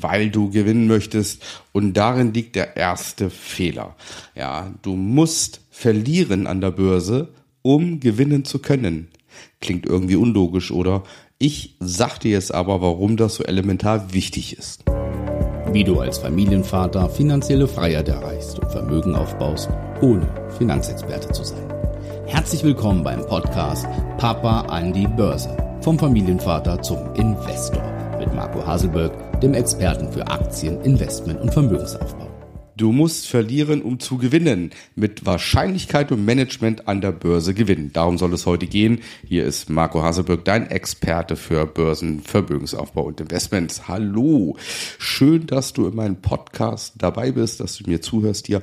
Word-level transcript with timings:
weil 0.00 0.30
du 0.30 0.50
gewinnen 0.50 0.86
möchtest. 0.86 1.42
Und 1.72 1.94
darin 1.94 2.32
liegt 2.32 2.56
der 2.56 2.76
erste 2.76 3.30
Fehler. 3.30 3.96
Ja, 4.34 4.72
du 4.82 4.94
musst 4.94 5.60
verlieren 5.70 6.46
an 6.46 6.60
der 6.60 6.70
Börse, 6.70 7.28
um 7.62 8.00
gewinnen 8.00 8.44
zu 8.44 8.58
können. 8.58 9.08
Klingt 9.60 9.86
irgendwie 9.86 10.16
unlogisch, 10.16 10.70
oder? 10.70 11.02
Ich 11.38 11.76
sag 11.80 12.18
dir 12.18 12.30
jetzt 12.30 12.54
aber, 12.54 12.80
warum 12.80 13.16
das 13.16 13.34
so 13.34 13.44
elementar 13.44 14.12
wichtig 14.14 14.56
ist. 14.56 14.84
Wie 15.72 15.84
du 15.84 16.00
als 16.00 16.18
Familienvater 16.18 17.10
finanzielle 17.10 17.68
Freiheit 17.68 18.08
erreichst 18.08 18.58
und 18.58 18.70
Vermögen 18.70 19.14
aufbaust, 19.14 19.68
ohne 20.00 20.26
Finanzexperte 20.56 21.32
zu 21.32 21.44
sein. 21.44 21.68
Herzlich 22.26 22.62
willkommen 22.64 23.04
beim 23.04 23.20
Podcast 23.26 23.86
Papa 24.16 24.62
an 24.62 24.92
die 24.92 25.06
Börse. 25.06 25.54
Vom 25.82 25.98
Familienvater 25.98 26.80
zum 26.80 27.14
Investor 27.14 27.85
Marco 28.56 28.66
Haselberg, 28.68 29.40
dem 29.42 29.52
Experten 29.52 30.10
für 30.10 30.26
Aktien, 30.26 30.80
Investment 30.80 31.38
und 31.42 31.52
Vermögensaufbau. 31.52 32.26
Du 32.74 32.90
musst 32.90 33.26
verlieren, 33.26 33.82
um 33.82 34.00
zu 34.00 34.16
gewinnen. 34.16 34.70
Mit 34.94 35.26
Wahrscheinlichkeit 35.26 36.10
und 36.10 36.24
Management 36.24 36.88
an 36.88 37.02
der 37.02 37.12
Börse 37.12 37.52
gewinnen. 37.52 37.90
Darum 37.92 38.16
soll 38.16 38.32
es 38.32 38.46
heute 38.46 38.66
gehen. 38.66 39.00
Hier 39.26 39.44
ist 39.44 39.68
Marco 39.68 40.02
Haselberg, 40.02 40.46
dein 40.46 40.70
Experte 40.70 41.36
für 41.36 41.66
Börsen, 41.66 42.20
Vermögensaufbau 42.20 43.02
und 43.02 43.20
Investments. 43.20 43.88
Hallo. 43.88 44.56
Schön, 44.98 45.46
dass 45.46 45.74
du 45.74 45.86
in 45.86 45.94
meinem 45.94 46.16
Podcast 46.16 46.94
dabei 46.96 47.32
bist, 47.32 47.60
dass 47.60 47.76
du 47.76 47.90
mir 47.90 48.00
zuhörst 48.00 48.46
hier. 48.46 48.62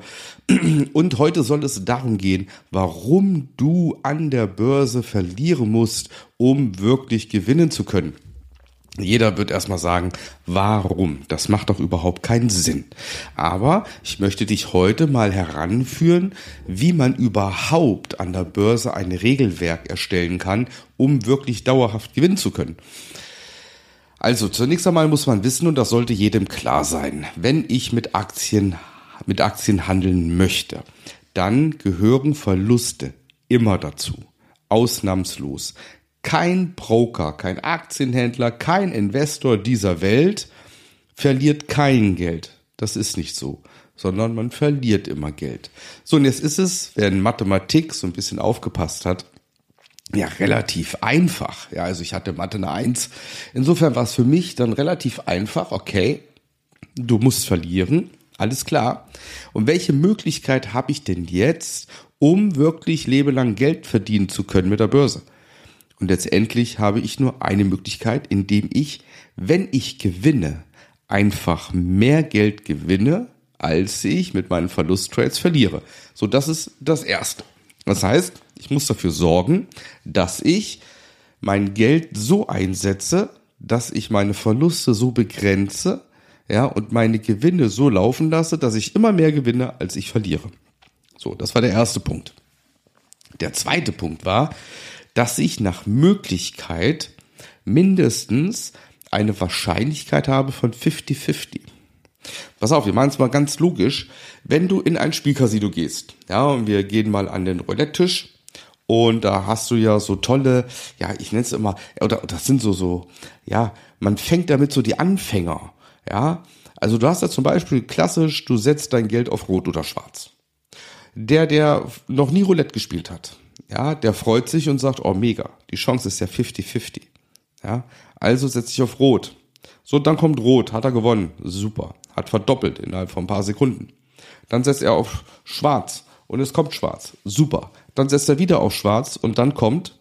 Und 0.94 1.20
heute 1.20 1.44
soll 1.44 1.64
es 1.64 1.86
darum 1.86 2.18
gehen, 2.18 2.48
warum 2.72 3.50
du 3.58 4.00
an 4.02 4.32
der 4.32 4.48
Börse 4.48 5.04
verlieren 5.04 5.70
musst, 5.72 6.10
um 6.38 6.80
wirklich 6.80 7.30
gewinnen 7.30 7.70
zu 7.70 7.84
können. 7.84 8.14
Jeder 9.00 9.38
wird 9.38 9.50
erstmal 9.50 9.80
sagen, 9.80 10.12
warum? 10.46 11.22
Das 11.28 11.50
macht 11.50 11.72
doch 11.72 11.80
überhaupt 11.80 12.22
keinen 12.22 12.52
Sinn. 12.52 12.86
Aber 13.36 13.86
ich 14.04 14.20
möchte 14.20 14.46
dich 14.46 14.72
heute 14.72 15.08
mal 15.08 15.32
heranführen, 15.32 16.36
wie 16.67 16.94
man 16.94 17.16
überhaupt 17.16 18.20
an 18.20 18.34
der 18.34 18.44
Börse 18.44 18.94
ein 18.94 19.12
Regelwerk 19.12 19.90
erstellen 19.90 20.38
kann, 20.38 20.67
um 20.95 21.26
wirklich 21.26 21.64
dauerhaft 21.64 22.14
gewinnen 22.14 22.38
zu 22.38 22.52
können. 22.52 22.78
Also 24.20 24.48
zunächst 24.48 24.86
einmal 24.86 25.08
muss 25.08 25.26
man 25.26 25.44
wissen, 25.44 25.67
und 25.67 25.76
das 25.76 25.89
sollte 25.89 26.14
jedem 26.14 26.48
klar 26.48 26.86
sein, 26.86 27.26
wenn 27.36 27.66
ich 27.67 27.94
mit 27.94 28.14
Aktien, 28.14 28.76
mit 29.26 29.42
Aktien 29.42 29.88
handeln 29.88 30.38
möchte, 30.38 30.84
dann 31.34 31.80
gehören 31.80 32.36
Verluste 32.36 33.14
immer 33.48 33.80
dazu. 33.80 34.14
Ausnahmslos. 34.70 35.73
Kein 36.24 36.74
Broker, 36.74 37.34
kein 37.34 37.60
Aktienhändler, 37.60 38.50
kein 38.52 38.92
Investor 38.92 39.58
dieser 39.58 40.02
Welt 40.02 40.48
verliert 41.16 41.68
kein 41.68 42.16
Geld. 42.16 42.52
Das 42.78 42.96
ist 42.96 43.18
nicht 43.18 43.36
so, 43.36 43.62
sondern 43.96 44.34
man 44.34 44.50
verliert 44.50 45.08
immer 45.08 45.32
Geld. 45.32 45.70
So, 46.04 46.18
und 46.18 46.26
jetzt 46.26 46.42
ist 46.42 46.58
es, 46.58 46.92
wer 46.96 47.10
in 47.10 47.22
Mathematik 47.22 47.94
so 47.94 48.08
ein 48.08 48.14
bisschen 48.14 48.40
aufgepasst 48.40 49.06
hat, 49.06 49.26
ja, 50.14 50.28
relativ 50.28 50.96
einfach. 51.02 51.72
Ja, 51.72 51.86
also 51.86 52.02
ich 52.02 52.14
hatte 52.14 52.34
Mathe 52.34 52.58
eine 52.58 52.72
Eins. 52.72 53.10
Insofern 53.54 53.96
war 53.96 54.04
es 54.04 54.14
für 54.14 54.26
mich 54.26 54.56
dann 54.56 54.74
relativ 54.74 55.22
einfach, 55.22 55.72
okay, 55.72 56.22
du 56.96 57.18
musst 57.18 57.48
verlieren, 57.48 58.10
alles 58.38 58.66
klar. 58.66 59.08
Und 59.54 59.68
welche 59.68 59.94
Möglichkeit 59.94 60.74
habe 60.74 60.92
ich 60.92 61.04
denn 61.04 61.26
jetzt, 61.26 61.90
um 62.20 62.56
wirklich 62.56 63.08
lebelang 63.08 63.56
Geld 63.56 63.88
verdienen 63.88 64.30
zu 64.30 64.44
können 64.44 64.70
mit 64.70 64.80
der 64.80 64.88
Börse? 64.88 65.22
Und 66.04 66.09
letztendlich 66.09 66.80
habe 66.80 67.00
ich 67.00 67.22
nur 67.22 67.42
eine 67.42 67.64
Möglichkeit, 67.64 68.28
indem 68.28 68.70
ich, 68.73 69.00
wenn 69.38 69.70
ich 69.72 70.00
gewinne, 70.00 70.66
einfach 71.08 71.72
mehr 71.72 72.23
Geld 72.23 72.66
gewinne, 72.66 73.30
als 73.58 74.04
ich 74.04 74.34
mit 74.34 74.50
meinen 74.50 74.68
Verlusttrades 74.68 75.38
verliere. 75.40 75.82
So, 76.14 76.28
das 76.28 76.50
ist 76.50 76.72
das 76.82 77.04
Erste. 77.04 77.45
Das 77.86 78.04
heißt, 78.04 78.34
ich 78.60 78.70
muss 78.70 78.86
dafür 78.86 79.12
sorgen, 79.12 79.67
dass 80.04 80.42
ich 80.42 80.82
mein 81.39 81.73
Geld 81.73 82.17
so 82.17 82.48
einsetze, 82.48 83.30
dass 83.60 83.89
ich 83.89 84.10
meine 84.10 84.33
Verluste 84.33 84.94
so 84.94 85.11
begrenze, 85.11 86.02
ja, 86.50 86.66
und 86.66 86.92
meine 86.92 87.20
Gewinne 87.20 87.70
so 87.70 87.88
laufen 87.88 88.30
lasse, 88.30 88.58
dass 88.58 88.76
ich 88.76 88.94
immer 88.94 89.14
mehr 89.14 89.32
gewinne, 89.32 89.80
als 89.80 89.95
ich 89.95 90.11
verliere. 90.11 90.52
So, 91.17 91.33
das 91.33 91.56
war 91.56 91.61
der 91.61 91.72
erste 91.72 92.02
Punkt. 92.02 92.33
Der 93.39 93.54
zweite 93.54 93.94
Punkt 93.94 94.26
war, 94.26 94.54
dass 95.14 95.38
ich 95.38 95.60
nach 95.60 95.86
Möglichkeit 95.86 97.12
mindestens 97.66 98.74
eine 99.12 99.40
Wahrscheinlichkeit 99.40 100.28
habe 100.28 100.52
von 100.52 100.74
50-50. 100.74 101.62
Pass 102.60 102.72
auf, 102.72 102.86
wir 102.86 102.94
machen 102.94 103.10
es 103.10 103.20
mal 103.20 103.30
ganz 103.30 103.60
logisch. 103.60 104.10
Wenn 104.44 104.68
du 104.68 104.80
in 104.80 104.98
ein 104.98 105.14
Spielcasino 105.14 105.70
gehst, 105.70 106.16
ja, 106.30 106.46
und 106.46 106.68
wir 106.68 106.84
gehen 106.84 107.12
mal 107.12 107.30
an 107.30 107.46
den 107.46 107.60
Roulette-Tisch 107.60 108.30
und 108.88 109.24
da 109.24 109.46
hast 109.46 109.70
du 109.72 109.76
ja 109.76 110.00
so 110.00 110.16
tolle, 110.16 110.66
ja, 111.00 111.14
ich 111.20 111.32
nenne 111.32 111.44
es 111.44 111.54
immer, 111.54 111.76
oder 112.02 112.18
das 112.28 112.45
sind 112.45 112.62
so, 112.62 112.74
so, 112.74 113.08
ja, 113.45 113.74
man 114.00 114.18
fängt 114.18 114.50
damit 114.50 114.72
so 114.72 114.82
die 114.82 115.00
Anfänger, 115.00 115.74
ja. 116.10 116.44
Also 116.78 116.98
du 116.98 117.08
hast 117.08 117.24
da 117.24 117.30
zum 117.30 117.44
Beispiel 117.44 117.84
klassisch, 117.84 118.44
du 118.45 118.58
setzt 118.58 118.92
dein 118.92 119.08
Geld 119.08 119.30
auf 119.30 119.48
Rot 119.48 119.68
oder 119.68 119.84
Schwarz. 119.84 120.32
Der, 121.16 121.48
der 121.48 121.86
noch 122.08 122.32
nie 122.32 122.42
Roulette 122.42 122.74
gespielt 122.74 123.10
hat, 123.10 123.38
ja, 123.73 123.95
der 123.95 124.14
freut 124.14 124.50
sich 124.50 124.70
und 124.70 124.80
sagt, 124.80 125.04
oh 125.04 125.14
mega, 125.14 125.50
die 125.72 125.76
Chance 125.76 126.08
ist 126.08 126.20
ja 126.20 126.28
50-50. 126.28 127.02
Ja, 127.64 127.84
also 128.19 128.48
setze 128.48 128.72
ich 128.72 128.81
auf 128.81 129.00
Rot. 129.00 129.36
So, 129.84 130.00
dann 130.00 130.18
kommt 130.18 130.39
Rot, 130.39 130.72
hat 130.74 130.86
er 130.86 130.92
gewonnen, 130.92 131.31
super, 131.44 131.95
hat 132.16 132.30
verdoppelt 132.30 132.80
innerhalb 132.80 133.10
von 133.10 133.24
ein 133.24 133.28
paar 133.28 133.44
Sekunden. 133.44 133.89
Dann 134.50 134.63
setzt 134.63 134.83
er 134.83 134.94
auf 134.94 135.24
Schwarz 135.44 136.06
und 136.28 136.39
es 136.39 136.54
kommt 136.54 136.74
Schwarz, 136.74 137.18
super. 137.24 137.72
Dann 137.95 138.10
setzt 138.10 138.30
er 138.30 138.39
wieder 138.39 138.60
auf 138.60 138.74
Schwarz 138.74 139.16
und 139.16 139.38
dann 139.38 139.54
kommt 139.54 140.00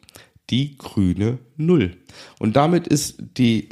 die 0.50 0.76
grüne 0.76 1.38
Null. 1.56 1.96
Und 2.38 2.56
damit 2.56 2.86
ist 2.86 3.16
die 3.38 3.68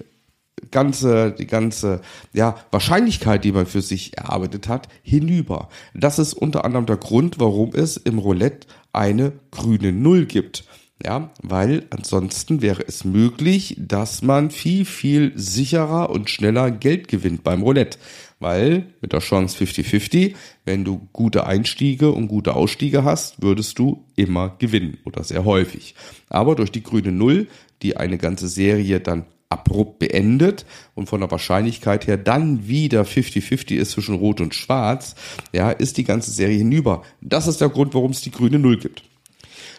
ganze, 0.70 1.32
die 1.32 1.46
ganze, 1.46 2.00
ja, 2.32 2.56
Wahrscheinlichkeit, 2.70 3.44
die 3.44 3.52
man 3.52 3.66
für 3.66 3.82
sich 3.82 4.16
erarbeitet 4.16 4.68
hat, 4.68 4.88
hinüber. 5.02 5.68
Das 5.94 6.18
ist 6.18 6.34
unter 6.34 6.64
anderem 6.64 6.86
der 6.86 6.96
Grund, 6.96 7.38
warum 7.38 7.70
es 7.74 7.96
im 7.96 8.18
Roulette 8.18 8.66
eine 8.92 9.32
grüne 9.50 9.92
Null 9.92 10.26
gibt. 10.26 10.64
Ja, 11.02 11.30
weil 11.42 11.86
ansonsten 11.88 12.60
wäre 12.60 12.84
es 12.86 13.04
möglich, 13.04 13.74
dass 13.78 14.20
man 14.20 14.50
viel, 14.50 14.84
viel 14.84 15.32
sicherer 15.34 16.10
und 16.10 16.28
schneller 16.28 16.70
Geld 16.70 17.08
gewinnt 17.08 17.42
beim 17.42 17.62
Roulette. 17.62 17.98
Weil 18.38 18.86
mit 19.00 19.12
der 19.12 19.20
Chance 19.20 19.62
50-50, 19.64 20.34
wenn 20.64 20.84
du 20.84 21.08
gute 21.12 21.46
Einstiege 21.46 22.10
und 22.10 22.28
gute 22.28 22.54
Ausstiege 22.54 23.04
hast, 23.04 23.42
würdest 23.42 23.78
du 23.78 24.04
immer 24.16 24.56
gewinnen 24.58 24.98
oder 25.04 25.24
sehr 25.24 25.44
häufig. 25.44 25.94
Aber 26.28 26.54
durch 26.54 26.70
die 26.70 26.82
grüne 26.82 27.12
Null, 27.12 27.48
die 27.82 27.96
eine 27.96 28.18
ganze 28.18 28.48
Serie 28.48 29.00
dann 29.00 29.24
abrupt 29.70 30.00
beendet 30.00 30.66
und 30.94 31.08
von 31.08 31.20
der 31.20 31.30
Wahrscheinlichkeit 31.30 32.06
her 32.06 32.16
dann 32.16 32.66
wieder 32.66 33.02
50-50 33.02 33.76
ist 33.76 33.92
zwischen 33.92 34.16
Rot 34.16 34.40
und 34.40 34.54
Schwarz, 34.54 35.14
ja, 35.52 35.70
ist 35.70 35.96
die 35.96 36.04
ganze 36.04 36.30
Serie 36.32 36.58
hinüber. 36.58 37.02
Das 37.20 37.46
ist 37.46 37.60
der 37.60 37.68
Grund, 37.68 37.94
warum 37.94 38.10
es 38.10 38.20
die 38.20 38.32
grüne 38.32 38.58
Null 38.58 38.78
gibt. 38.78 39.04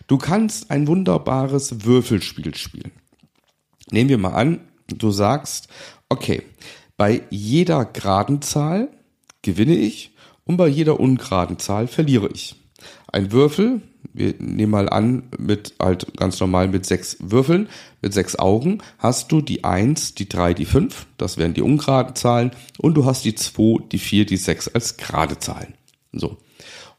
Du 0.07 0.17
kannst 0.17 0.71
ein 0.71 0.87
wunderbares 0.87 1.83
Würfelspiel 1.85 2.55
spielen. 2.55 2.91
Nehmen 3.91 4.09
wir 4.09 4.17
mal 4.17 4.33
an, 4.33 4.61
du 4.87 5.11
sagst, 5.11 5.67
okay, 6.09 6.43
bei 6.97 7.23
jeder 7.29 7.85
geraden 7.85 8.41
Zahl 8.41 8.89
gewinne 9.41 9.75
ich 9.75 10.15
und 10.45 10.57
bei 10.57 10.67
jeder 10.67 10.99
ungeraden 10.99 11.59
Zahl 11.59 11.87
verliere 11.87 12.29
ich. 12.33 12.60
Ein 13.11 13.31
Würfel 13.31 13.81
wir 14.13 14.35
nehmen 14.39 14.71
mal 14.71 14.89
an, 14.89 15.23
mit 15.37 15.75
halt 15.79 16.17
ganz 16.17 16.39
normal 16.39 16.67
mit 16.67 16.85
sechs 16.85 17.17
Würfeln, 17.19 17.69
mit 18.01 18.13
sechs 18.13 18.37
Augen, 18.37 18.79
hast 18.97 19.31
du 19.31 19.41
die 19.41 19.63
eins, 19.63 20.15
die 20.15 20.27
drei, 20.27 20.53
die 20.53 20.65
fünf, 20.65 21.07
das 21.17 21.37
wären 21.37 21.53
die 21.53 21.61
ungeraden 21.61 22.15
Zahlen, 22.15 22.51
und 22.77 22.95
du 22.95 23.05
hast 23.05 23.23
die 23.25 23.35
zwei, 23.35 23.81
die 23.91 23.99
vier, 23.99 24.25
die 24.25 24.37
sechs 24.37 24.67
als 24.67 24.97
gerade 24.97 25.39
Zahlen. 25.39 25.75
So. 26.11 26.37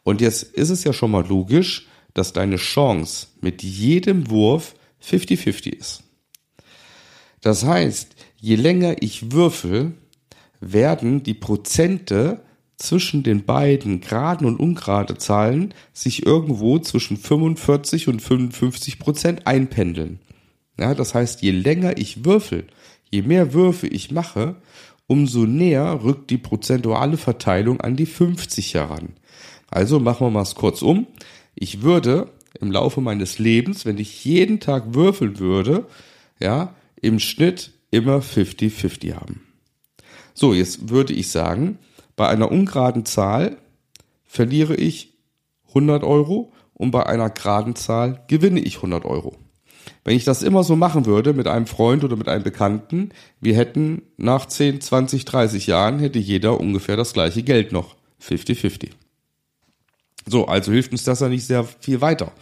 Und 0.05 0.21
jetzt 0.21 0.43
ist 0.43 0.71
es 0.71 0.85
ja 0.85 0.93
schon 0.93 1.11
mal 1.11 1.27
logisch, 1.27 1.87
dass 2.15 2.33
deine 2.33 2.57
Chance 2.57 3.29
mit 3.41 3.63
jedem 3.63 4.31
Wurf 4.31 4.75
50-50 5.05 5.73
ist. 5.73 6.03
Das 7.41 7.65
heißt, 7.65 8.15
je 8.37 8.57
länger 8.57 8.97
ich 9.01 9.33
würfel, 9.33 9.95
werden 10.61 11.23
die 11.23 11.35
Prozente 11.35 12.43
zwischen 12.83 13.23
den 13.23 13.45
beiden 13.45 14.01
geraden 14.01 14.47
und 14.47 14.59
ungerade 14.59 15.17
Zahlen 15.17 15.73
sich 15.93 16.27
irgendwo 16.27 16.79
zwischen 16.79 17.17
45 17.17 18.09
und 18.09 18.21
55 18.21 18.99
Prozent 18.99 19.47
einpendeln. 19.47 20.19
Ja, 20.79 20.95
das 20.95 21.15
heißt, 21.15 21.43
je 21.43 21.53
länger 21.53 21.97
ich 21.97 22.25
würfel, 22.25 22.67
je 23.11 23.23
mehr 23.23 23.53
Würfe 23.53 23.87
ich 23.87 24.11
mache, 24.11 24.57
umso 25.07 25.45
näher 25.45 26.01
rückt 26.03 26.31
die 26.31 26.39
prozentuale 26.39 27.17
Verteilung 27.17 27.81
an 27.81 27.97
die 27.97 28.07
50 28.07 28.75
heran. 28.75 29.11
Also 29.71 30.01
machen 30.01 30.27
wir 30.27 30.31
mal 30.31 30.43
es 30.43 30.55
kurz 30.55 30.83
um. 30.83 31.07
Ich 31.55 31.83
würde 31.83 32.31
im 32.61 32.73
Laufe 32.73 33.01
meines 33.01 33.39
Lebens, 33.39 33.87
wenn 33.87 33.99
ich 33.99 34.25
jeden 34.25 34.61
Tag 34.61 34.95
würfeln 34.95 35.39
würde, 35.39 35.87
ja, 36.41 36.75
im 37.01 37.19
Schnitt 37.19 37.73
immer 37.91 38.19
50-50 38.19 39.15
haben. 39.15 39.43
So, 40.35 40.55
jetzt 40.55 40.89
würde 40.89 41.13
ich 41.13 41.29
sagen, 41.29 41.79
bei 42.17 42.29
einer 42.29 42.51
ungeraden 42.51 43.05
Zahl 43.05 43.57
verliere 44.25 44.75
ich 44.75 45.19
100 45.69 46.05
Euro 46.05 46.53
und 46.75 46.91
bei 46.91 47.07
einer 47.07 47.31
geraden 47.31 47.77
Zahl 47.77 48.23
gewinne 48.29 48.61
ich 48.61 48.77
100 48.77 49.05
Euro. 49.05 49.37
Wenn 50.05 50.17
ich 50.17 50.25
das 50.25 50.43
immer 50.43 50.65
so 50.65 50.77
machen 50.77 51.07
würde 51.07 51.33
mit 51.33 51.47
einem 51.47 51.67
Freund 51.67 52.03
oder 52.05 52.17
mit 52.17 52.29
einem 52.29 52.43
Bekannten, 52.43 53.11
wir 53.41 53.57
hätten 53.57 54.03
nach 54.17 54.47
10, 54.47 54.81
20, 54.81 55.25
30 55.25 55.67
Jahren 55.67 55.99
hätte 55.99 56.19
jeder 56.19 56.59
ungefähr 56.61 56.97
das 56.97 57.13
gleiche 57.13 57.43
Geld 57.43 57.73
noch. 57.73 57.97
50-50. 58.23 58.91
So, 60.27 60.47
also 60.47 60.73
hilft 60.73 60.93
uns 60.93 61.05
das 61.05 61.21
ja 61.21 61.29
nicht 61.29 61.47
sehr 61.47 61.65
viel 61.65 62.01
weiter. 62.01 62.33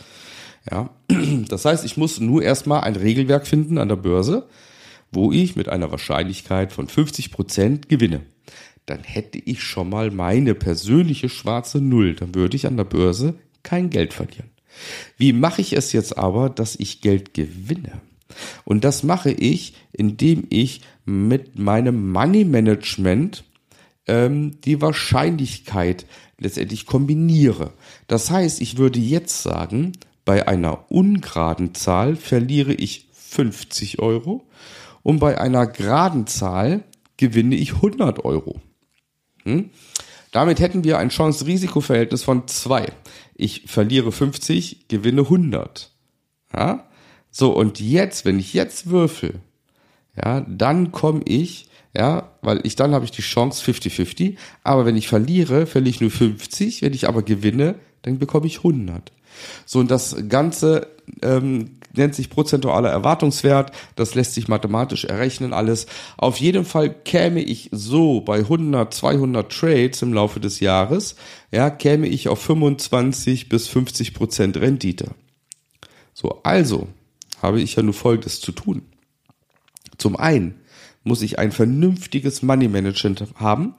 Ja, 0.70 0.90
das 1.48 1.64
heißt, 1.64 1.84
ich 1.84 1.96
muss 1.96 2.20
nur 2.20 2.42
erstmal 2.42 2.82
ein 2.82 2.96
Regelwerk 2.96 3.46
finden 3.46 3.78
an 3.78 3.88
der 3.88 3.96
Börse, 3.96 4.48
wo 5.10 5.32
ich 5.32 5.56
mit 5.56 5.68
einer 5.68 5.90
Wahrscheinlichkeit 5.90 6.72
von 6.72 6.88
50 6.88 7.32
Prozent 7.32 7.88
gewinne. 7.88 8.22
Dann 8.90 9.04
hätte 9.04 9.38
ich 9.38 9.62
schon 9.62 9.88
mal 9.88 10.10
meine 10.10 10.56
persönliche 10.56 11.28
schwarze 11.28 11.80
Null. 11.80 12.14
Dann 12.14 12.34
würde 12.34 12.56
ich 12.56 12.66
an 12.66 12.76
der 12.76 12.82
Börse 12.82 13.34
kein 13.62 13.88
Geld 13.88 14.12
verlieren. 14.12 14.50
Wie 15.16 15.32
mache 15.32 15.60
ich 15.60 15.74
es 15.74 15.92
jetzt 15.92 16.18
aber, 16.18 16.50
dass 16.50 16.74
ich 16.74 17.00
Geld 17.00 17.32
gewinne? 17.32 18.00
Und 18.64 18.82
das 18.82 19.04
mache 19.04 19.30
ich, 19.30 19.74
indem 19.92 20.42
ich 20.50 20.80
mit 21.04 21.56
meinem 21.56 22.10
Money 22.10 22.44
Management 22.44 23.44
ähm, 24.08 24.60
die 24.64 24.80
Wahrscheinlichkeit 24.80 26.04
letztendlich 26.36 26.84
kombiniere. 26.84 27.72
Das 28.08 28.28
heißt, 28.28 28.60
ich 28.60 28.76
würde 28.76 28.98
jetzt 28.98 29.44
sagen, 29.44 29.92
bei 30.24 30.48
einer 30.48 30.90
ungeraden 30.90 31.76
Zahl 31.76 32.16
verliere 32.16 32.72
ich 32.72 33.06
50 33.12 34.00
Euro 34.00 34.48
und 35.04 35.20
bei 35.20 35.40
einer 35.40 35.68
geraden 35.68 36.26
Zahl 36.26 36.82
gewinne 37.16 37.54
ich 37.54 37.74
100 37.74 38.24
Euro. 38.24 38.60
Hm? 39.44 39.70
Damit 40.32 40.60
hätten 40.60 40.84
wir 40.84 40.98
ein 40.98 41.08
Chance-Risiko-Verhältnis 41.08 42.22
von 42.22 42.46
zwei. 42.46 42.92
Ich 43.34 43.64
verliere 43.66 44.12
50, 44.12 44.88
gewinne 44.88 45.22
100. 45.22 45.90
Ja? 46.54 46.88
So, 47.30 47.52
und 47.52 47.80
jetzt, 47.80 48.24
wenn 48.24 48.38
ich 48.38 48.54
jetzt 48.54 48.90
würfel, 48.90 49.40
ja, 50.16 50.40
dann 50.42 50.92
komme 50.92 51.22
ich, 51.24 51.68
ja, 51.96 52.30
weil 52.42 52.60
ich 52.64 52.76
dann 52.76 52.92
habe 52.94 53.04
ich 53.04 53.10
die 53.10 53.22
Chance 53.22 53.64
50-50, 53.70 54.36
aber 54.62 54.86
wenn 54.86 54.96
ich 54.96 55.08
verliere, 55.08 55.66
verliere 55.66 55.90
ich 55.90 56.00
nur 56.00 56.10
50, 56.10 56.82
wenn 56.82 56.92
ich 56.92 57.08
aber 57.08 57.22
gewinne, 57.22 57.76
dann 58.02 58.18
bekomme 58.18 58.46
ich 58.46 58.58
100. 58.58 59.12
So, 59.66 59.78
und 59.80 59.90
das 59.90 60.16
Ganze 60.28 60.88
ähm, 61.22 61.78
nennt 61.94 62.14
sich 62.14 62.30
prozentualer 62.30 62.90
Erwartungswert. 62.90 63.72
Das 63.96 64.14
lässt 64.14 64.34
sich 64.34 64.48
mathematisch 64.48 65.04
errechnen 65.04 65.52
alles. 65.52 65.86
Auf 66.16 66.38
jeden 66.38 66.64
Fall 66.64 66.90
käme 66.90 67.40
ich 67.40 67.68
so 67.72 68.20
bei 68.20 68.38
100, 68.38 68.92
200 68.92 69.52
Trades 69.52 70.02
im 70.02 70.12
Laufe 70.12 70.40
des 70.40 70.60
Jahres, 70.60 71.16
ja, 71.50 71.70
käme 71.70 72.06
ich 72.06 72.28
auf 72.28 72.40
25 72.40 73.48
bis 73.48 73.68
50 73.68 74.14
Prozent 74.14 74.56
Rendite. 74.56 75.10
So, 76.14 76.40
also 76.42 76.88
habe 77.42 77.60
ich 77.60 77.76
ja 77.76 77.82
nur 77.82 77.94
Folgendes 77.94 78.40
zu 78.40 78.52
tun. 78.52 78.82
Zum 79.98 80.16
einen 80.16 80.60
muss 81.02 81.22
ich 81.22 81.38
ein 81.38 81.52
vernünftiges 81.52 82.42
Money 82.42 82.68
Management 82.68 83.24
haben, 83.36 83.74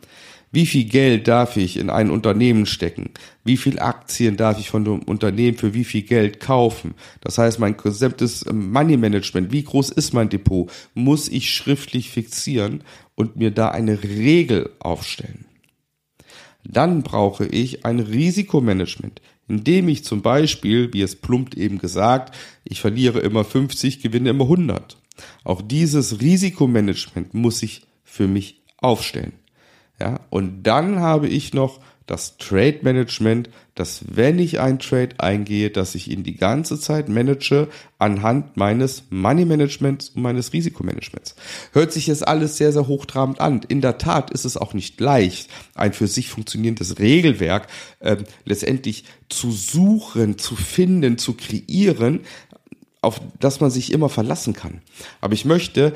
wie 0.52 0.66
viel 0.66 0.84
Geld 0.84 1.30
darf 1.30 1.56
ich 1.56 1.78
in 1.78 1.90
ein 1.90 2.12
Unternehmen 2.12 2.66
stecken? 2.66 3.12
Wie 3.46 3.56
viel 3.56 3.80
Aktien 3.80 4.36
darf 4.36 4.60
ich 4.60 4.70
von 4.70 4.84
dem 4.84 5.02
Unternehmen 5.04 5.58
für 5.58 5.74
wie 5.74 5.86
viel 5.86 6.02
Geld 6.02 6.42
kaufen? 6.42 6.94
Das 7.22 7.38
heißt, 7.38 7.58
mein 7.60 7.78
gesamtes 7.78 8.46
ähm, 8.46 8.72
Money 8.72 8.98
Management, 8.98 9.54
wie 9.54 9.64
groß 9.64 9.92
ist 9.92 10.14
mein 10.14 10.30
Depot, 10.30 10.70
muss 10.94 11.30
ich 11.30 11.54
schriftlich 11.54 12.10
fixieren 12.10 12.84
und 13.16 13.38
mir 13.38 13.52
da 13.52 13.70
eine 13.70 14.04
Regel 14.04 14.72
aufstellen. 14.80 15.46
Dann 16.66 17.02
brauche 17.02 17.46
ich 17.46 17.86
ein 17.86 18.00
Risikomanagement, 18.00 19.22
indem 19.48 19.88
ich 19.88 20.04
zum 20.04 20.22
Beispiel, 20.22 20.94
wie 20.94 21.02
es 21.02 21.16
plumpt 21.16 21.56
eben 21.56 21.78
gesagt, 21.78 22.36
ich 22.66 22.82
verliere 22.82 23.20
immer 23.20 23.46
50, 23.46 24.02
gewinne 24.02 24.30
immer 24.30 24.44
100. 24.44 24.98
Auch 25.44 25.62
dieses 25.62 26.20
Risikomanagement 26.20 27.34
muss 27.34 27.64
ich 27.64 27.84
für 28.04 28.28
mich 28.28 28.62
aufstellen. 28.78 29.34
Ja, 30.02 30.20
und 30.32 30.64
dann 30.64 31.00
habe 31.00 31.28
ich 31.28 31.54
noch 31.54 31.80
das 32.08 32.38
Trade 32.38 32.80
Management, 32.82 33.52
dass 33.76 34.02
wenn 34.10 34.40
ich 34.40 34.60
ein 34.60 34.80
Trade 34.80 35.10
eingehe, 35.20 35.70
dass 35.70 35.94
ich 35.94 36.10
ihn 36.10 36.24
die 36.24 36.38
ganze 36.38 36.80
Zeit 36.80 37.08
manage 37.08 37.68
anhand 38.00 38.58
meines 38.58 39.04
Money 39.12 39.46
Managements 39.46 40.10
und 40.10 40.24
meines 40.24 40.54
Risikomanagements. 40.54 41.36
Hört 41.72 41.94
sich 41.94 42.08
jetzt 42.08 42.28
alles 42.28 42.58
sehr, 42.58 42.74
sehr 42.74 42.88
hochtrabend 42.88 43.40
an. 43.40 43.62
In 43.68 43.80
der 43.80 44.00
Tat 44.00 44.32
ist 44.32 44.44
es 44.44 44.58
auch 44.58 44.74
nicht 44.74 45.00
leicht, 45.00 45.52
ein 45.76 45.94
für 45.94 46.08
sich 46.08 46.30
funktionierendes 46.30 46.98
Regelwerk 46.98 47.68
äh, 48.00 48.18
letztendlich 48.44 49.04
zu 49.30 49.52
suchen, 49.52 50.40
zu 50.40 50.56
finden, 50.56 51.20
zu 51.20 51.36
kreieren, 51.36 52.22
auf 53.04 53.22
das 53.40 53.60
man 53.60 53.70
sich 53.70 53.92
immer 53.92 54.10
verlassen 54.10 54.54
kann. 54.54 54.82
Aber 55.22 55.36
ich 55.36 55.46
möchte 55.46 55.94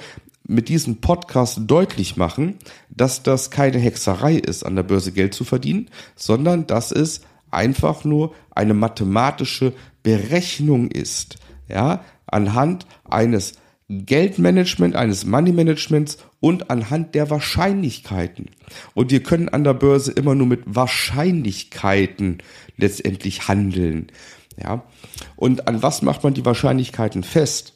mit 0.48 0.70
diesem 0.70 0.98
Podcast 1.02 1.60
deutlich 1.66 2.18
machen, 2.18 2.58
dass 2.90 3.24
das 3.24 3.52
keine 3.52 3.80
Hexerei 3.80 4.36
ist, 4.36 4.64
an 4.64 4.76
der 4.76 4.84
Börse 4.84 5.12
Geld 5.12 5.34
zu 5.34 5.44
verdienen, 5.44 5.90
sondern 6.16 6.68
dass 6.68 6.92
es 6.92 7.22
einfach 7.52 8.04
nur 8.04 8.34
eine 8.52 8.74
mathematische 8.74 9.74
Berechnung 10.04 10.90
ist, 10.90 11.38
ja, 11.68 12.04
anhand 12.28 12.86
eines 13.06 13.54
Geldmanagement, 13.88 14.96
eines 14.96 15.26
Money 15.26 15.52
Managements 15.52 16.18
und 16.40 16.72
anhand 16.72 17.14
der 17.14 17.30
Wahrscheinlichkeiten. 17.30 18.50
Und 18.96 19.12
wir 19.12 19.22
können 19.22 19.50
an 19.50 19.64
der 19.64 19.76
Börse 19.76 20.12
immer 20.12 20.34
nur 20.34 20.48
mit 20.48 20.64
Wahrscheinlichkeiten 20.66 22.40
letztendlich 22.78 23.48
handeln. 23.48 24.08
Ja. 24.62 24.84
Und 25.36 25.68
an 25.68 25.84
was 25.84 26.02
macht 26.02 26.24
man 26.24 26.34
die 26.34 26.46
Wahrscheinlichkeiten 26.46 27.24
fest? 27.24 27.75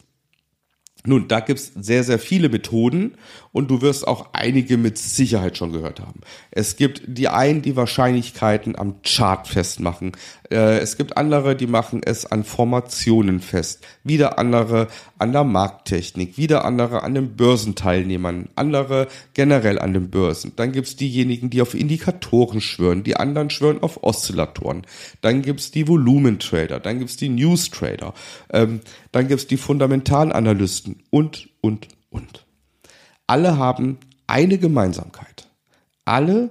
Nun, 1.05 1.27
da 1.27 1.39
gibt's 1.39 1.71
sehr, 1.75 2.03
sehr 2.03 2.19
viele 2.19 2.49
Methoden 2.49 3.15
und 3.51 3.69
du 3.71 3.81
wirst 3.81 4.07
auch 4.07 4.29
einige 4.33 4.77
mit 4.77 4.97
Sicherheit 4.97 5.57
schon 5.57 5.71
gehört 5.71 5.99
haben. 5.99 6.21
Es 6.51 6.75
gibt 6.75 7.01
die 7.07 7.27
einen, 7.27 7.61
die 7.61 7.75
Wahrscheinlichkeiten 7.75 8.77
am 8.77 9.01
Chart 9.03 9.47
festmachen. 9.47 10.11
Äh, 10.51 10.79
es 10.79 10.97
gibt 10.97 11.17
andere, 11.17 11.55
die 11.55 11.67
machen 11.67 12.01
es 12.03 12.25
an 12.25 12.43
Formationen 12.43 13.39
fest. 13.39 13.85
Wieder 14.03 14.37
andere 14.37 14.87
an 15.17 15.31
der 15.31 15.43
Markttechnik. 15.43 16.37
Wieder 16.37 16.63
andere 16.63 17.03
an 17.03 17.15
den 17.15 17.35
Börsenteilnehmern. 17.35 18.49
Andere 18.55 19.07
generell 19.33 19.79
an 19.79 19.93
den 19.93 20.09
Börsen. 20.09 20.53
Dann 20.55 20.71
gibt's 20.71 20.95
diejenigen, 20.95 21.49
die 21.49 21.61
auf 21.61 21.73
Indikatoren 21.73 22.61
schwören. 22.61 23.03
Die 23.03 23.17
anderen 23.17 23.49
schwören 23.49 23.81
auf 23.81 24.03
Oszillatoren. 24.03 24.85
Dann 25.21 25.41
gibt's 25.41 25.71
die 25.71 25.87
Volumentrader. 25.87 26.79
Dann 26.79 26.99
gibt's 26.99 27.17
die 27.17 27.29
News 27.29 27.71
Trader. 27.71 28.13
Ähm, 28.51 28.81
dann 29.11 29.27
gibt's 29.27 29.47
die 29.47 29.57
Fundamentalanalysten 29.57 31.01
und, 31.09 31.49
und, 31.61 31.87
und 32.11 32.45
alle 33.29 33.57
haben 33.57 33.99
eine 34.25 34.57
Gemeinsamkeit. 34.57 35.47
Alle 36.03 36.49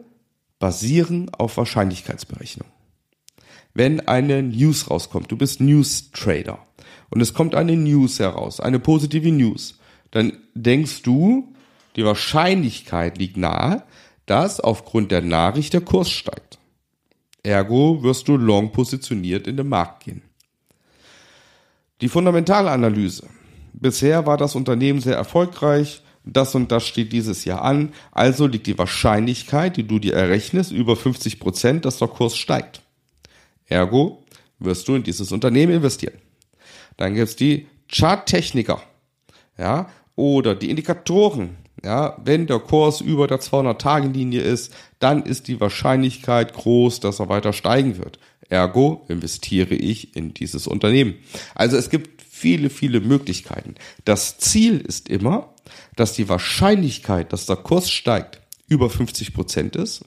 basieren 0.60 1.28
auf 1.30 1.56
Wahrscheinlichkeitsberechnung. 1.56 2.68
Wenn 3.74 4.06
eine 4.06 4.44
News 4.44 4.88
rauskommt, 4.88 5.30
du 5.32 5.36
bist 5.36 5.60
News 5.60 6.12
Trader 6.12 6.60
und 7.10 7.20
es 7.20 7.34
kommt 7.34 7.56
eine 7.56 7.76
News 7.76 8.20
heraus, 8.20 8.60
eine 8.60 8.78
positive 8.78 9.32
News, 9.32 9.80
dann 10.12 10.32
denkst 10.54 11.02
du, 11.02 11.52
die 11.96 12.04
Wahrscheinlichkeit 12.04 13.18
liegt 13.18 13.36
nahe, 13.36 13.82
dass 14.26 14.60
aufgrund 14.60 15.10
der 15.10 15.22
Nachricht 15.22 15.72
der 15.72 15.80
Kurs 15.80 16.10
steigt. 16.10 16.58
Ergo 17.42 18.04
wirst 18.04 18.28
du 18.28 18.36
long 18.36 18.70
positioniert 18.70 19.48
in 19.48 19.56
den 19.56 19.68
Markt 19.68 20.04
gehen. 20.04 20.22
Die 22.02 22.08
Fundamentalanalyse. 22.08 23.26
Bisher 23.72 24.26
war 24.26 24.36
das 24.36 24.54
Unternehmen 24.54 25.00
sehr 25.00 25.16
erfolgreich, 25.16 26.02
das 26.32 26.54
und 26.54 26.72
das 26.72 26.86
steht 26.86 27.12
dieses 27.12 27.44
Jahr 27.44 27.62
an, 27.62 27.92
also 28.12 28.46
liegt 28.46 28.66
die 28.66 28.78
Wahrscheinlichkeit, 28.78 29.76
die 29.76 29.86
du 29.86 29.98
dir 29.98 30.14
errechnest, 30.14 30.72
über 30.72 30.96
50 30.96 31.40
Prozent, 31.40 31.84
dass 31.84 31.98
der 31.98 32.08
Kurs 32.08 32.36
steigt. 32.36 32.82
Ergo 33.66 34.24
wirst 34.58 34.88
du 34.88 34.94
in 34.94 35.02
dieses 35.02 35.32
Unternehmen 35.32 35.74
investieren. 35.74 36.18
Dann 36.96 37.14
gibt's 37.14 37.36
die 37.36 37.68
Charttechniker, 37.90 38.82
ja, 39.56 39.88
oder 40.16 40.54
die 40.54 40.70
Indikatoren. 40.70 41.56
Ja, 41.84 42.16
wenn 42.24 42.48
der 42.48 42.58
Kurs 42.58 43.00
über 43.00 43.28
der 43.28 43.38
200-Tage-Linie 43.38 44.40
ist, 44.40 44.74
dann 44.98 45.22
ist 45.22 45.46
die 45.46 45.60
Wahrscheinlichkeit 45.60 46.52
groß, 46.52 46.98
dass 46.98 47.20
er 47.20 47.28
weiter 47.28 47.52
steigen 47.52 47.98
wird. 47.98 48.18
Ergo 48.48 49.04
investiere 49.08 49.76
ich 49.76 50.16
in 50.16 50.34
dieses 50.34 50.66
Unternehmen. 50.66 51.14
Also 51.54 51.76
es 51.76 51.88
gibt 51.88 52.17
viele, 52.38 52.70
viele 52.70 53.00
Möglichkeiten. 53.00 53.74
Das 54.04 54.38
Ziel 54.38 54.80
ist 54.80 55.08
immer, 55.08 55.54
dass 55.96 56.12
die 56.12 56.28
Wahrscheinlichkeit, 56.28 57.32
dass 57.32 57.46
der 57.46 57.56
Kurs 57.56 57.90
steigt, 57.90 58.40
über 58.68 58.88
50 58.88 59.34
Prozent 59.34 59.76
ist. 59.76 60.04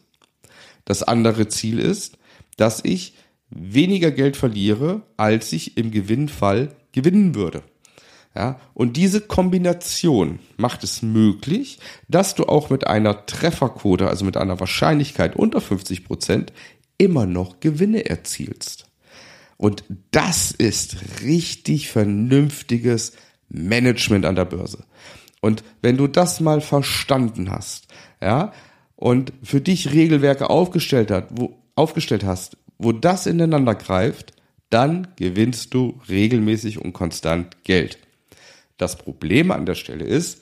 Das 0.85 1.03
andere 1.03 1.47
Ziel 1.47 1.79
ist, 1.79 2.17
dass 2.57 2.83
ich 2.83 3.13
weniger 3.49 4.11
Geld 4.11 4.37
verliere, 4.37 5.01
als 5.17 5.51
ich 5.51 5.77
im 5.77 5.91
Gewinnfall 5.91 6.75
gewinnen 6.93 7.35
würde. 7.35 7.63
Ja, 8.33 8.61
und 8.73 8.95
diese 8.95 9.19
Kombination 9.19 10.39
macht 10.55 10.85
es 10.85 11.01
möglich, 11.01 11.79
dass 12.07 12.33
du 12.33 12.45
auch 12.45 12.69
mit 12.69 12.87
einer 12.87 13.25
Trefferquote, 13.25 14.07
also 14.07 14.23
mit 14.23 14.37
einer 14.37 14.59
Wahrscheinlichkeit 14.61 15.35
unter 15.35 15.59
50 15.59 16.05
Prozent, 16.05 16.53
immer 16.97 17.25
noch 17.25 17.59
Gewinne 17.59 18.05
erzielst. 18.09 18.90
Und 19.61 19.83
das 20.09 20.49
ist 20.49 21.21
richtig 21.21 21.91
vernünftiges 21.91 23.11
Management 23.47 24.25
an 24.25 24.33
der 24.33 24.45
Börse. 24.45 24.85
Und 25.39 25.63
wenn 25.83 25.97
du 25.97 26.07
das 26.07 26.39
mal 26.39 26.61
verstanden 26.61 27.51
hast, 27.51 27.87
ja, 28.19 28.53
und 28.95 29.33
für 29.43 29.61
dich 29.61 29.91
Regelwerke 29.93 30.49
aufgestellt 30.49 31.11
hat, 31.11 31.27
wo, 31.29 31.59
aufgestellt 31.75 32.23
hast, 32.23 32.57
wo 32.79 32.91
das 32.91 33.27
ineinander 33.27 33.75
greift, 33.75 34.33
dann 34.71 35.09
gewinnst 35.15 35.75
du 35.75 36.01
regelmäßig 36.09 36.79
und 36.79 36.93
konstant 36.93 37.63
Geld. 37.63 37.99
Das 38.77 38.97
Problem 38.97 39.51
an 39.51 39.67
der 39.67 39.75
Stelle 39.75 40.05
ist, 40.05 40.41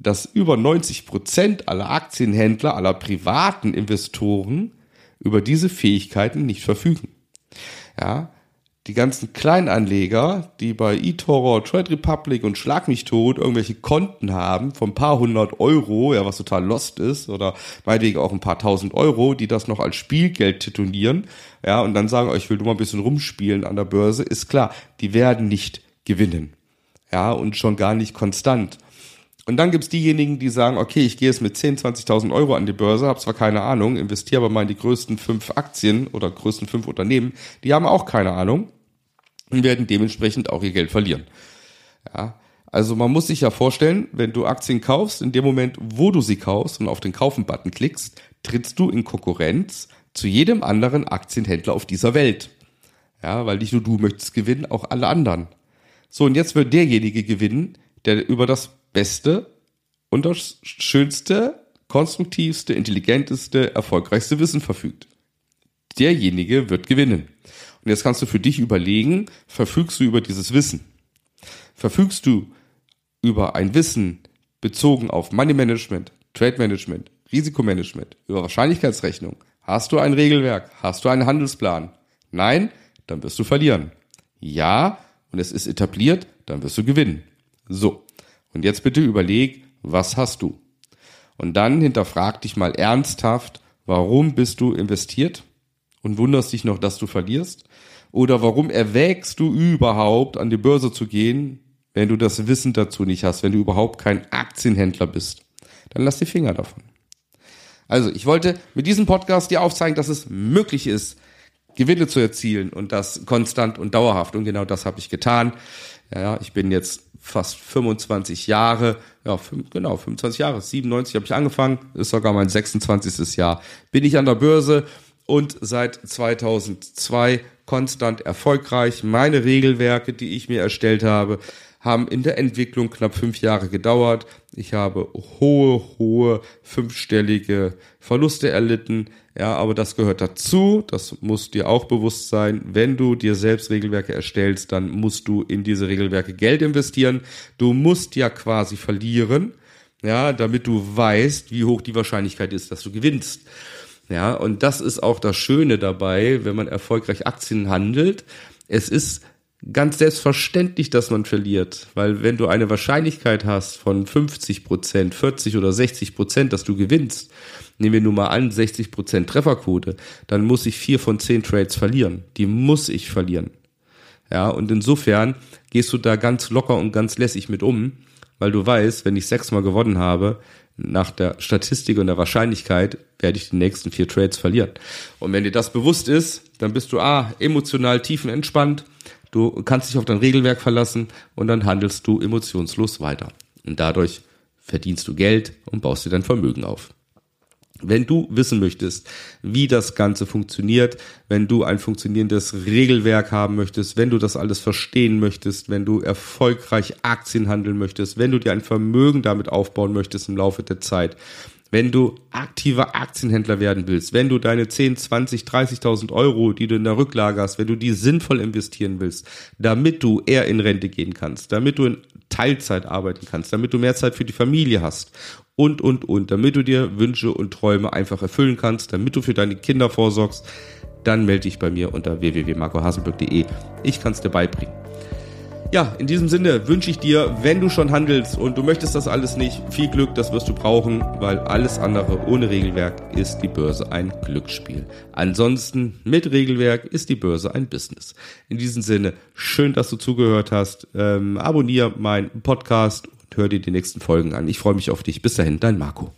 dass 0.00 0.24
über 0.26 0.56
90 0.56 1.06
Prozent 1.06 1.68
aller 1.68 1.88
Aktienhändler, 1.88 2.74
aller 2.74 2.94
privaten 2.94 3.74
Investoren 3.74 4.72
über 5.20 5.40
diese 5.40 5.68
Fähigkeiten 5.68 6.46
nicht 6.46 6.64
verfügen. 6.64 7.10
Ja, 8.00 8.32
die 8.86 8.94
ganzen 8.94 9.32
Kleinanleger, 9.32 10.52
die 10.60 10.72
bei 10.72 10.96
eToro, 10.96 11.60
Trade 11.60 11.90
Republic 11.90 12.44
und 12.44 12.56
Schlag 12.56 12.86
mich 12.86 13.04
tot 13.04 13.38
irgendwelche 13.38 13.74
Konten 13.74 14.32
haben 14.32 14.72
von 14.74 14.90
ein 14.90 14.94
paar 14.94 15.18
hundert 15.18 15.58
Euro, 15.58 16.14
ja, 16.14 16.24
was 16.24 16.36
total 16.36 16.64
lost 16.64 17.00
ist, 17.00 17.28
oder 17.28 17.54
meinetwegen 17.84 18.18
auch 18.18 18.32
ein 18.32 18.40
paar 18.40 18.58
tausend 18.58 18.94
Euro, 18.94 19.34
die 19.34 19.48
das 19.48 19.66
noch 19.66 19.80
als 19.80 19.96
Spielgeld 19.96 20.60
titulieren, 20.60 21.26
ja, 21.64 21.80
und 21.80 21.94
dann 21.94 22.08
sagen, 22.08 22.30
oh, 22.30 22.34
ich 22.34 22.48
will 22.48 22.58
nur 22.58 22.66
mal 22.66 22.72
ein 22.72 22.78
bisschen 22.78 23.00
rumspielen 23.00 23.64
an 23.64 23.76
der 23.76 23.84
Börse, 23.84 24.22
ist 24.22 24.48
klar, 24.48 24.72
die 25.00 25.14
werden 25.14 25.48
nicht 25.48 25.82
gewinnen 26.04 26.52
ja, 27.10 27.32
und 27.32 27.56
schon 27.56 27.76
gar 27.76 27.94
nicht 27.94 28.14
konstant. 28.14 28.78
Und 29.48 29.58
dann 29.58 29.70
gibt's 29.70 29.88
diejenigen, 29.88 30.40
die 30.40 30.48
sagen, 30.48 30.76
okay, 30.76 31.06
ich 31.06 31.18
gehe 31.18 31.28
jetzt 31.28 31.40
mit 31.40 31.56
10, 31.56 31.78
20.000 31.78 32.32
Euro 32.32 32.56
an 32.56 32.66
die 32.66 32.72
Börse, 32.72 33.06
habe 33.06 33.20
zwar 33.20 33.34
keine 33.34 33.62
Ahnung, 33.62 33.96
investiere 33.96 34.40
aber 34.40 34.50
mal 34.50 34.62
in 34.62 34.68
die 34.68 34.76
größten 34.76 35.18
fünf 35.18 35.52
Aktien 35.54 36.08
oder 36.08 36.30
größten 36.30 36.66
fünf 36.66 36.88
Unternehmen, 36.88 37.32
die 37.62 37.72
haben 37.72 37.86
auch 37.86 38.06
keine 38.06 38.32
Ahnung 38.32 38.72
und 39.50 39.64
werden 39.64 39.86
dementsprechend 39.86 40.50
auch 40.50 40.62
ihr 40.62 40.72
Geld 40.72 40.90
verlieren. 40.90 41.24
Ja, 42.14 42.38
also 42.66 42.96
man 42.96 43.10
muss 43.10 43.28
sich 43.28 43.40
ja 43.40 43.50
vorstellen, 43.50 44.08
wenn 44.12 44.32
du 44.32 44.46
Aktien 44.46 44.80
kaufst, 44.80 45.22
in 45.22 45.32
dem 45.32 45.44
Moment, 45.44 45.78
wo 45.80 46.10
du 46.10 46.20
sie 46.20 46.36
kaufst 46.36 46.80
und 46.80 46.88
auf 46.88 47.00
den 47.00 47.12
Kaufen-Button 47.12 47.70
klickst, 47.70 48.20
trittst 48.42 48.78
du 48.78 48.90
in 48.90 49.04
Konkurrenz 49.04 49.88
zu 50.14 50.26
jedem 50.26 50.62
anderen 50.62 51.06
Aktienhändler 51.06 51.74
auf 51.74 51.86
dieser 51.86 52.14
Welt. 52.14 52.50
Ja, 53.22 53.46
weil 53.46 53.58
nicht 53.58 53.72
nur 53.72 53.82
du 53.82 53.98
möchtest 53.98 54.34
gewinnen, 54.34 54.66
auch 54.66 54.90
alle 54.90 55.06
anderen. 55.06 55.48
So, 56.10 56.24
und 56.24 56.34
jetzt 56.34 56.54
wird 56.54 56.72
derjenige 56.72 57.24
gewinnen, 57.24 57.78
der 58.04 58.28
über 58.28 58.46
das 58.46 58.70
Beste 58.92 59.54
und 60.10 60.24
das 60.24 60.58
schönste, 60.62 61.66
konstruktivste, 61.88 62.72
intelligenteste, 62.72 63.74
erfolgreichste 63.74 64.38
Wissen 64.38 64.60
verfügt. 64.60 65.08
Derjenige 65.98 66.70
wird 66.70 66.86
gewinnen. 66.86 67.28
Und 67.86 67.90
jetzt 67.90 68.02
kannst 68.02 68.20
du 68.20 68.26
für 68.26 68.38
dich 68.38 68.58
überlegen, 68.58 69.26
verfügst 69.46 69.98
du 70.00 70.04
über 70.04 70.20
dieses 70.20 70.52
Wissen? 70.52 70.84
Verfügst 71.74 72.26
du 72.26 72.52
über 73.22 73.56
ein 73.56 73.72
Wissen 73.72 74.18
bezogen 74.60 75.08
auf 75.08 75.32
Money 75.32 75.54
Management, 75.54 76.12
Trade 76.34 76.58
Management, 76.58 77.10
Risikomanagement, 77.32 78.18
über 78.28 78.42
Wahrscheinlichkeitsrechnung? 78.42 79.36
Hast 79.62 79.92
du 79.92 79.98
ein 79.98 80.12
Regelwerk? 80.12 80.70
Hast 80.82 81.06
du 81.06 81.08
einen 81.08 81.24
Handelsplan? 81.24 81.94
Nein? 82.30 82.70
Dann 83.06 83.22
wirst 83.22 83.38
du 83.38 83.44
verlieren. 83.44 83.92
Ja? 84.40 84.98
und 85.36 85.40
es 85.40 85.52
ist 85.52 85.66
etabliert, 85.66 86.26
dann 86.46 86.62
wirst 86.62 86.78
du 86.78 86.84
gewinnen. 86.84 87.22
So. 87.68 88.06
Und 88.54 88.64
jetzt 88.64 88.82
bitte 88.82 89.02
überleg, 89.02 89.64
was 89.82 90.16
hast 90.16 90.40
du? 90.40 90.58
Und 91.36 91.52
dann 91.54 91.82
hinterfrag 91.82 92.40
dich 92.40 92.56
mal 92.56 92.72
ernsthaft, 92.74 93.60
warum 93.84 94.34
bist 94.34 94.62
du 94.62 94.72
investiert 94.72 95.44
und 96.00 96.16
wunderst 96.16 96.54
dich 96.54 96.64
noch, 96.64 96.78
dass 96.78 96.96
du 96.96 97.06
verlierst? 97.06 97.64
Oder 98.16 98.40
warum 98.40 98.70
erwägst 98.70 99.40
du 99.40 99.52
überhaupt 99.52 100.38
an 100.38 100.48
die 100.48 100.56
Börse 100.56 100.90
zu 100.90 101.06
gehen, 101.06 101.60
wenn 101.92 102.08
du 102.08 102.16
das 102.16 102.46
Wissen 102.46 102.72
dazu 102.72 103.04
nicht 103.04 103.24
hast, 103.24 103.42
wenn 103.42 103.52
du 103.52 103.58
überhaupt 103.58 104.00
kein 104.00 104.24
Aktienhändler 104.32 105.06
bist? 105.06 105.42
Dann 105.90 106.02
lass 106.02 106.18
die 106.18 106.24
Finger 106.24 106.54
davon. 106.54 106.82
Also, 107.88 108.10
ich 108.10 108.24
wollte 108.24 108.58
mit 108.74 108.86
diesem 108.86 109.04
Podcast 109.04 109.50
dir 109.50 109.60
aufzeigen, 109.60 109.96
dass 109.96 110.08
es 110.08 110.30
möglich 110.30 110.86
ist, 110.86 111.18
Gewinne 111.74 112.06
zu 112.06 112.18
erzielen 112.18 112.70
und 112.70 112.90
das 112.90 113.26
konstant 113.26 113.78
und 113.78 113.94
dauerhaft. 113.94 114.34
Und 114.34 114.44
genau 114.44 114.64
das 114.64 114.86
habe 114.86 114.98
ich 114.98 115.10
getan. 115.10 115.52
Ja, 116.10 116.38
ich 116.40 116.54
bin 116.54 116.70
jetzt 116.70 117.02
fast 117.20 117.56
25 117.56 118.46
Jahre, 118.46 118.96
ja, 119.26 119.38
genau, 119.68 119.98
25 119.98 120.38
Jahre, 120.38 120.62
97 120.62 121.16
habe 121.16 121.26
ich 121.26 121.34
angefangen, 121.34 121.80
ist 121.92 122.08
sogar 122.08 122.32
mein 122.32 122.48
26. 122.48 123.36
Jahr, 123.36 123.60
bin 123.90 124.04
ich 124.04 124.16
an 124.16 124.24
der 124.24 124.36
Börse 124.36 124.86
und 125.26 125.58
seit 125.60 125.96
2002 125.96 127.42
konstant 127.66 128.22
erfolgreich. 128.22 129.04
Meine 129.04 129.44
Regelwerke, 129.44 130.12
die 130.12 130.36
ich 130.36 130.48
mir 130.48 130.62
erstellt 130.62 131.02
habe, 131.02 131.38
haben 131.80 132.08
in 132.08 132.22
der 132.22 132.36
Entwicklung 132.36 132.90
knapp 132.90 133.14
fünf 133.14 133.40
Jahre 133.40 133.68
gedauert. 133.68 134.26
Ich 134.54 134.74
habe 134.74 135.08
hohe, 135.40 135.82
hohe 135.98 136.40
fünfstellige 136.62 137.74
Verluste 138.00 138.48
erlitten. 138.48 139.06
Ja, 139.38 139.54
aber 139.54 139.74
das 139.74 139.96
gehört 139.96 140.20
dazu. 140.20 140.82
Das 140.86 141.20
muss 141.20 141.50
dir 141.50 141.68
auch 141.68 141.84
bewusst 141.84 142.28
sein. 142.28 142.62
Wenn 142.64 142.96
du 142.96 143.14
dir 143.14 143.34
selbst 143.34 143.70
Regelwerke 143.70 144.14
erstellst, 144.14 144.72
dann 144.72 144.90
musst 144.90 145.28
du 145.28 145.42
in 145.42 145.62
diese 145.62 145.86
Regelwerke 145.88 146.34
Geld 146.34 146.62
investieren. 146.62 147.20
Du 147.58 147.72
musst 147.72 148.16
ja 148.16 148.30
quasi 148.30 148.76
verlieren. 148.76 149.52
Ja, 150.02 150.32
damit 150.32 150.66
du 150.66 150.96
weißt, 150.96 151.50
wie 151.52 151.64
hoch 151.64 151.80
die 151.80 151.94
Wahrscheinlichkeit 151.94 152.52
ist, 152.52 152.70
dass 152.70 152.82
du 152.82 152.92
gewinnst. 152.92 153.42
Ja, 154.08 154.34
und 154.34 154.62
das 154.62 154.80
ist 154.80 155.02
auch 155.02 155.18
das 155.18 155.36
Schöne 155.36 155.78
dabei, 155.78 156.44
wenn 156.44 156.56
man 156.56 156.68
erfolgreich 156.68 157.26
Aktien 157.26 157.68
handelt. 157.68 158.24
Es 158.68 158.88
ist 158.88 159.22
ganz 159.72 159.98
selbstverständlich, 159.98 160.90
dass 160.90 161.10
man 161.10 161.24
verliert, 161.24 161.88
weil 161.94 162.22
wenn 162.22 162.36
du 162.36 162.46
eine 162.46 162.70
Wahrscheinlichkeit 162.70 163.44
hast 163.44 163.76
von 163.76 164.06
50 164.06 164.64
Prozent, 164.64 165.14
40 165.14 165.56
oder 165.56 165.72
60 165.72 166.14
Prozent, 166.14 166.52
dass 166.52 166.62
du 166.64 166.76
gewinnst, 166.76 167.30
nehmen 167.78 167.94
wir 167.94 168.00
nun 168.00 168.14
mal 168.14 168.28
an 168.28 168.50
60 168.50 168.90
Prozent 168.90 169.28
Trefferquote, 169.28 169.96
dann 170.26 170.44
muss 170.44 170.66
ich 170.66 170.78
vier 170.78 170.98
von 170.98 171.18
zehn 171.18 171.42
Trades 171.42 171.76
verlieren. 171.76 172.24
Die 172.36 172.46
muss 172.46 172.88
ich 172.88 173.10
verlieren. 173.10 173.50
Ja, 174.30 174.48
und 174.48 174.70
insofern 174.70 175.36
gehst 175.70 175.92
du 175.92 175.98
da 175.98 176.16
ganz 176.16 176.50
locker 176.50 176.76
und 176.76 176.92
ganz 176.92 177.18
lässig 177.18 177.48
mit 177.48 177.62
um, 177.62 177.92
weil 178.38 178.52
du 178.52 178.66
weißt, 178.66 179.04
wenn 179.04 179.16
ich 179.16 179.26
sechsmal 179.26 179.62
gewonnen 179.62 179.98
habe, 179.98 180.40
nach 180.76 181.10
der 181.10 181.36
Statistik 181.38 181.98
und 181.98 182.06
der 182.06 182.18
Wahrscheinlichkeit 182.18 182.98
werde 183.18 183.38
ich 183.38 183.50
die 183.50 183.56
nächsten 183.56 183.90
vier 183.90 184.08
Trades 184.08 184.36
verlieren. 184.36 184.70
Und 185.18 185.32
wenn 185.32 185.44
dir 185.44 185.52
das 185.52 185.72
bewusst 185.72 186.08
ist, 186.08 186.42
dann 186.58 186.72
bist 186.72 186.92
du 186.92 187.00
A, 187.00 187.34
emotional 187.38 188.00
tiefenentspannt, 188.00 188.84
du 189.30 189.50
kannst 189.62 189.88
dich 189.88 189.98
auf 189.98 190.04
dein 190.04 190.18
Regelwerk 190.18 190.60
verlassen 190.60 191.08
und 191.34 191.48
dann 191.48 191.64
handelst 191.64 192.06
du 192.06 192.20
emotionslos 192.20 193.00
weiter. 193.00 193.28
Und 193.64 193.80
dadurch 193.80 194.20
verdienst 194.60 195.06
du 195.08 195.14
Geld 195.14 195.52
und 195.66 195.80
baust 195.80 196.04
dir 196.04 196.10
dein 196.10 196.22
Vermögen 196.22 196.64
auf. 196.64 196.90
Wenn 197.82 198.06
du 198.06 198.26
wissen 198.30 198.58
möchtest, 198.58 199.08
wie 199.42 199.66
das 199.66 199.94
Ganze 199.94 200.24
funktioniert, 200.24 200.96
wenn 201.28 201.46
du 201.46 201.64
ein 201.64 201.78
funktionierendes 201.78 202.66
Regelwerk 202.66 203.32
haben 203.32 203.56
möchtest, 203.56 203.96
wenn 203.96 204.10
du 204.10 204.18
das 204.18 204.36
alles 204.36 204.60
verstehen 204.60 205.20
möchtest, 205.20 205.68
wenn 205.68 205.84
du 205.84 206.00
erfolgreich 206.00 206.94
Aktien 207.02 207.48
handeln 207.48 207.76
möchtest, 207.76 208.16
wenn 208.16 208.30
du 208.30 208.38
dir 208.38 208.52
ein 208.52 208.62
Vermögen 208.62 209.22
damit 209.22 209.50
aufbauen 209.50 209.92
möchtest 209.92 210.28
im 210.28 210.36
Laufe 210.36 210.62
der 210.62 210.80
Zeit, 210.80 211.16
wenn 211.70 211.90
du 211.90 212.14
aktiver 212.30 212.94
Aktienhändler 212.94 213.60
werden 213.60 213.84
willst, 213.86 214.12
wenn 214.12 214.28
du 214.28 214.38
deine 214.38 214.68
10, 214.68 214.96
20, 214.96 215.42
30.000 215.42 216.12
Euro, 216.12 216.52
die 216.52 216.68
du 216.68 216.76
in 216.76 216.84
der 216.84 216.96
Rücklage 216.96 217.40
hast, 217.40 217.58
wenn 217.58 217.66
du 217.66 217.76
die 217.76 217.92
sinnvoll 217.92 218.40
investieren 218.40 219.00
willst, 219.00 219.28
damit 219.58 220.02
du 220.02 220.22
eher 220.24 220.46
in 220.46 220.60
Rente 220.60 220.88
gehen 220.88 221.12
kannst, 221.12 221.52
damit 221.52 221.78
du 221.78 221.86
in 221.86 221.98
Teilzeit 222.28 222.86
arbeiten 222.86 223.26
kannst, 223.30 223.52
damit 223.52 223.72
du 223.72 223.78
mehr 223.78 223.96
Zeit 223.96 224.14
für 224.14 224.24
die 224.24 224.32
Familie 224.32 224.80
hast 224.80 225.12
und, 225.56 225.80
und, 225.80 226.06
und, 226.06 226.30
damit 226.30 226.54
du 226.54 226.62
dir 226.62 226.98
Wünsche 226.98 227.32
und 227.32 227.52
Träume 227.52 227.92
einfach 227.92 228.22
erfüllen 228.22 228.56
kannst, 228.56 228.92
damit 228.92 229.16
du 229.16 229.22
für 229.22 229.34
deine 229.34 229.56
Kinder 229.56 229.90
vorsorgst, 229.90 230.46
dann 231.02 231.24
melde 231.24 231.42
dich 231.42 231.58
bei 231.58 231.70
mir 231.70 231.94
unter 231.94 232.20
www.marcohasenburg.de. 232.20 233.46
Ich 233.82 234.00
kann 234.00 234.12
es 234.12 234.20
dir 234.20 234.28
beibringen. 234.28 234.74
Ja, 235.72 235.96
in 235.98 236.06
diesem 236.06 236.28
Sinne 236.28 236.68
wünsche 236.68 236.90
ich 236.90 237.00
dir, 237.00 237.36
wenn 237.42 237.60
du 237.60 237.68
schon 237.68 237.90
handelst 237.90 238.38
und 238.38 238.56
du 238.56 238.62
möchtest 238.62 238.94
das 238.94 239.08
alles 239.08 239.36
nicht, 239.36 239.60
viel 239.70 239.88
Glück, 239.88 240.14
das 240.14 240.32
wirst 240.32 240.48
du 240.48 240.54
brauchen, 240.54 241.00
weil 241.18 241.38
alles 241.40 241.78
andere 241.78 242.24
ohne 242.28 242.48
Regelwerk 242.50 243.16
ist 243.16 243.38
die 243.38 243.48
Börse 243.48 243.90
ein 243.90 244.12
Glücksspiel. 244.24 244.86
Ansonsten 245.12 245.98
mit 246.04 246.30
Regelwerk 246.30 246.84
ist 246.84 247.08
die 247.08 247.16
Börse 247.16 247.52
ein 247.52 247.66
Business. 247.66 248.14
In 248.48 248.58
diesem 248.58 248.80
Sinne, 248.80 249.14
schön, 249.34 249.72
dass 249.72 249.90
du 249.90 249.96
zugehört 249.96 250.52
hast. 250.52 250.86
Ähm, 250.94 251.36
abonnier 251.36 251.92
meinen 251.98 252.42
Podcast 252.42 253.08
hör 253.34 253.48
dir 253.48 253.60
die 253.60 253.70
nächsten 253.70 254.00
Folgen 254.00 254.34
an. 254.34 254.48
Ich 254.48 254.58
freue 254.58 254.74
mich 254.74 254.90
auf 254.90 255.02
dich. 255.02 255.22
Bis 255.22 255.34
dahin, 255.34 255.60
dein 255.60 255.78
Marco. 255.78 256.12